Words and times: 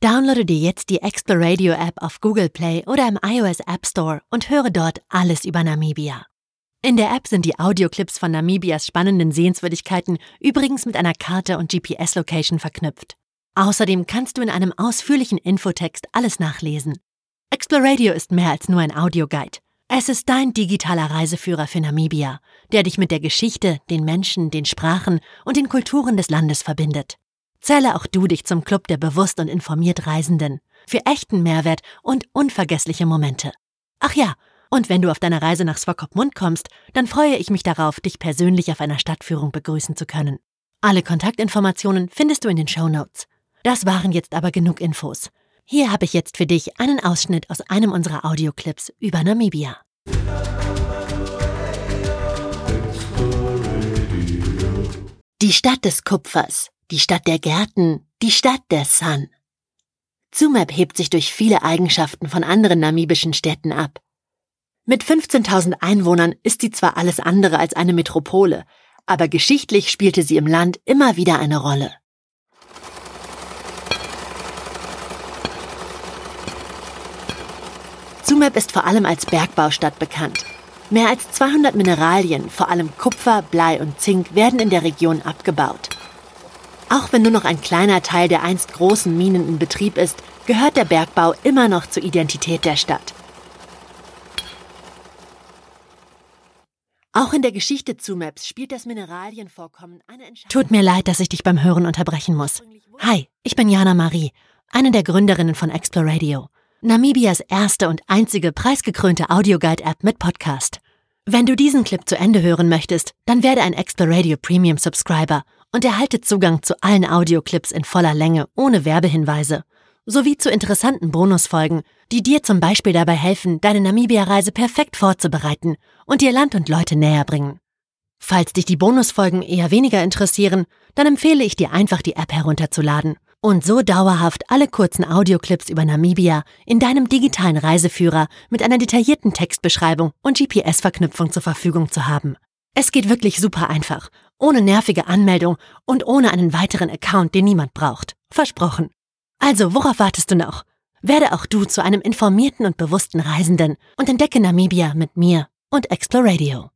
Downloade 0.00 0.44
dir 0.44 0.58
jetzt 0.58 0.90
die 0.90 1.02
Exploradio 1.02 1.72
App 1.72 1.94
auf 2.00 2.20
Google 2.20 2.48
Play 2.48 2.84
oder 2.86 3.08
im 3.08 3.18
iOS 3.20 3.58
App 3.66 3.84
Store 3.84 4.22
und 4.30 4.48
höre 4.48 4.70
dort 4.70 5.00
alles 5.08 5.44
über 5.44 5.64
Namibia. 5.64 6.24
In 6.82 6.96
der 6.96 7.10
App 7.10 7.26
sind 7.26 7.44
die 7.44 7.58
Audioclips 7.58 8.16
von 8.16 8.30
Namibias 8.30 8.86
spannenden 8.86 9.32
Sehenswürdigkeiten 9.32 10.18
übrigens 10.38 10.86
mit 10.86 10.94
einer 10.94 11.14
Karte 11.14 11.58
und 11.58 11.72
GPS-Location 11.72 12.60
verknüpft. 12.60 13.16
Außerdem 13.56 14.06
kannst 14.06 14.38
du 14.38 14.42
in 14.42 14.50
einem 14.50 14.72
ausführlichen 14.76 15.36
Infotext 15.36 16.06
alles 16.12 16.38
nachlesen. 16.38 17.00
Exploradio 17.50 18.12
ist 18.12 18.30
mehr 18.30 18.50
als 18.50 18.68
nur 18.68 18.80
ein 18.80 18.96
Audioguide. 18.96 19.58
Es 19.88 20.08
ist 20.08 20.28
dein 20.28 20.52
digitaler 20.52 21.10
Reiseführer 21.10 21.66
für 21.66 21.80
Namibia, 21.80 22.38
der 22.70 22.84
dich 22.84 22.98
mit 22.98 23.10
der 23.10 23.18
Geschichte, 23.18 23.80
den 23.90 24.04
Menschen, 24.04 24.52
den 24.52 24.64
Sprachen 24.64 25.18
und 25.44 25.56
den 25.56 25.68
Kulturen 25.68 26.16
des 26.16 26.30
Landes 26.30 26.62
verbindet. 26.62 27.18
Zähle 27.60 27.96
auch 27.96 28.06
du 28.06 28.26
dich 28.26 28.44
zum 28.44 28.64
Club 28.64 28.86
der 28.88 28.96
bewusst 28.96 29.40
und 29.40 29.48
informiert 29.48 30.06
Reisenden 30.06 30.60
für 30.86 31.04
echten 31.06 31.42
Mehrwert 31.42 31.80
und 32.02 32.24
unvergessliche 32.32 33.06
Momente. 33.06 33.52
Ach 34.00 34.14
ja, 34.14 34.34
und 34.70 34.88
wenn 34.88 35.02
du 35.02 35.10
auf 35.10 35.18
deiner 35.18 35.42
Reise 35.42 35.64
nach 35.64 35.78
Swakopmund 35.78 36.34
kommst, 36.34 36.68
dann 36.92 37.06
freue 37.06 37.36
ich 37.36 37.50
mich 37.50 37.62
darauf, 37.62 38.00
dich 38.00 38.18
persönlich 38.18 38.70
auf 38.70 38.80
einer 38.80 38.98
Stadtführung 38.98 39.50
begrüßen 39.50 39.96
zu 39.96 40.06
können. 40.06 40.38
Alle 40.80 41.02
Kontaktinformationen 41.02 42.08
findest 42.08 42.44
du 42.44 42.48
in 42.48 42.56
den 42.56 42.68
Show 42.68 42.88
Notes. 42.88 43.26
Das 43.64 43.86
waren 43.86 44.12
jetzt 44.12 44.34
aber 44.34 44.50
genug 44.50 44.80
Infos. 44.80 45.30
Hier 45.64 45.90
habe 45.90 46.04
ich 46.04 46.12
jetzt 46.12 46.36
für 46.36 46.46
dich 46.46 46.78
einen 46.80 47.02
Ausschnitt 47.02 47.50
aus 47.50 47.60
einem 47.62 47.92
unserer 47.92 48.24
Audioclips 48.24 48.92
über 49.00 49.22
Namibia. 49.24 49.76
Die 55.42 55.52
Stadt 55.52 55.84
des 55.84 56.04
Kupfers, 56.04 56.68
die 56.90 56.98
Stadt 56.98 57.26
der 57.26 57.38
Gärten, 57.38 58.06
die 58.22 58.30
Stadt 58.30 58.62
der 58.70 58.84
Sun. 58.86 59.28
Tsumeb 60.30 60.74
hebt 60.74 60.96
sich 60.96 61.10
durch 61.10 61.32
viele 61.32 61.62
Eigenschaften 61.62 62.28
von 62.28 62.44
anderen 62.44 62.80
namibischen 62.80 63.34
Städten 63.34 63.72
ab. 63.72 64.00
Mit 64.86 65.04
15.000 65.04 65.74
Einwohnern 65.80 66.34
ist 66.42 66.62
sie 66.62 66.70
zwar 66.70 66.96
alles 66.96 67.20
andere 67.20 67.58
als 67.58 67.74
eine 67.74 67.92
Metropole, 67.92 68.64
aber 69.04 69.28
geschichtlich 69.28 69.90
spielte 69.90 70.22
sie 70.22 70.38
im 70.38 70.46
Land 70.46 70.80
immer 70.86 71.16
wieder 71.16 71.38
eine 71.38 71.58
Rolle. 71.58 71.92
Tsumeb 78.22 78.56
ist 78.56 78.72
vor 78.72 78.84
allem 78.84 79.04
als 79.04 79.26
Bergbaustadt 79.26 79.98
bekannt. 79.98 80.44
Mehr 80.88 81.08
als 81.08 81.30
200 81.32 81.74
Mineralien, 81.74 82.48
vor 82.48 82.70
allem 82.70 82.96
Kupfer, 82.96 83.42
Blei 83.42 83.78
und 83.80 84.00
Zink, 84.00 84.34
werden 84.34 84.58
in 84.58 84.70
der 84.70 84.84
Region 84.84 85.20
abgebaut. 85.20 85.97
Auch 86.90 87.12
wenn 87.12 87.22
nur 87.22 87.30
noch 87.30 87.44
ein 87.44 87.60
kleiner 87.60 88.02
Teil 88.02 88.28
der 88.28 88.42
einst 88.42 88.72
großen 88.72 89.16
Minen 89.16 89.46
in 89.46 89.58
Betrieb 89.58 89.98
ist, 89.98 90.22
gehört 90.46 90.76
der 90.76 90.84
Bergbau 90.84 91.34
immer 91.44 91.68
noch 91.68 91.86
zur 91.86 92.02
Identität 92.02 92.64
der 92.64 92.76
Stadt. 92.76 93.14
Auch 97.12 97.32
in 97.32 97.42
der 97.42 97.52
Geschichte 97.52 97.96
Zumaps 97.96 98.46
spielt 98.46 98.70
das 98.70 98.86
Mineralienvorkommen 98.86 100.02
eine 100.06 100.26
Entscheidung. 100.26 100.50
Tut 100.50 100.70
mir 100.70 100.82
leid, 100.82 101.08
dass 101.08 101.20
ich 101.20 101.28
dich 101.28 101.42
beim 101.42 101.62
Hören 101.62 101.84
unterbrechen 101.84 102.34
muss. 102.34 102.62
Hi, 103.00 103.28
ich 103.42 103.56
bin 103.56 103.68
Jana 103.68 103.94
Marie, 103.94 104.32
eine 104.70 104.90
der 104.90 105.02
Gründerinnen 105.02 105.54
von 105.54 105.70
Exploradio, 105.70 106.48
Namibias 106.80 107.40
erste 107.40 107.88
und 107.88 108.02
einzige 108.06 108.52
preisgekrönte 108.52 109.30
Audioguide-App 109.30 110.04
mit 110.04 110.18
Podcast. 110.18 110.80
Wenn 111.30 111.44
du 111.44 111.56
diesen 111.56 111.84
Clip 111.84 112.00
zu 112.08 112.16
Ende 112.16 112.40
hören 112.40 112.70
möchtest, 112.70 113.12
dann 113.26 113.42
werde 113.42 113.60
ein 113.60 113.74
Exploradio 113.74 114.38
Premium 114.40 114.78
Subscriber 114.78 115.42
und 115.74 115.84
erhalte 115.84 116.22
Zugang 116.22 116.62
zu 116.62 116.74
allen 116.82 117.04
Audioclips 117.04 117.70
in 117.70 117.84
voller 117.84 118.14
Länge 118.14 118.48
ohne 118.56 118.86
Werbehinweise 118.86 119.62
sowie 120.06 120.38
zu 120.38 120.48
interessanten 120.48 121.10
Bonusfolgen, 121.10 121.82
die 122.10 122.22
dir 122.22 122.42
zum 122.42 122.60
Beispiel 122.60 122.94
dabei 122.94 123.12
helfen, 123.12 123.60
deine 123.60 123.82
Namibia-Reise 123.82 124.52
perfekt 124.52 124.96
vorzubereiten 124.96 125.76
und 126.06 126.22
dir 126.22 126.32
Land 126.32 126.54
und 126.54 126.70
Leute 126.70 126.96
näher 126.96 127.26
bringen. 127.26 127.60
Falls 128.18 128.54
dich 128.54 128.64
die 128.64 128.78
Bonusfolgen 128.78 129.42
eher 129.42 129.70
weniger 129.70 130.02
interessieren, 130.02 130.64
dann 130.94 131.06
empfehle 131.06 131.44
ich 131.44 131.56
dir 131.56 131.72
einfach 131.72 132.00
die 132.00 132.16
App 132.16 132.32
herunterzuladen 132.32 133.18
und 133.40 133.64
so 133.64 133.82
dauerhaft 133.82 134.44
alle 134.50 134.68
kurzen 134.68 135.04
Audioclips 135.04 135.68
über 135.68 135.84
Namibia 135.84 136.42
in 136.66 136.80
deinem 136.80 137.08
digitalen 137.08 137.56
Reiseführer 137.56 138.28
mit 138.50 138.62
einer 138.62 138.78
detaillierten 138.78 139.32
Textbeschreibung 139.32 140.12
und 140.22 140.38
GPS-Verknüpfung 140.38 141.30
zur 141.30 141.42
Verfügung 141.42 141.90
zu 141.90 142.06
haben. 142.06 142.36
Es 142.74 142.92
geht 142.92 143.08
wirklich 143.08 143.40
super 143.40 143.70
einfach, 143.70 144.08
ohne 144.38 144.60
nervige 144.60 145.06
Anmeldung 145.06 145.56
und 145.84 146.06
ohne 146.06 146.32
einen 146.32 146.52
weiteren 146.52 146.90
Account, 146.90 147.34
den 147.34 147.44
niemand 147.44 147.74
braucht. 147.74 148.14
Versprochen. 148.30 148.90
Also, 149.38 149.74
worauf 149.74 149.98
wartest 149.98 150.30
du 150.30 150.36
noch? 150.36 150.64
Werde 151.02 151.32
auch 151.32 151.46
du 151.46 151.64
zu 151.64 151.82
einem 151.82 152.00
informierten 152.00 152.66
und 152.66 152.76
bewussten 152.76 153.20
Reisenden 153.20 153.76
und 153.96 154.08
entdecke 154.08 154.40
Namibia 154.40 154.94
mit 154.94 155.16
mir 155.16 155.48
und 155.70 155.90
Exploradio. 155.90 156.70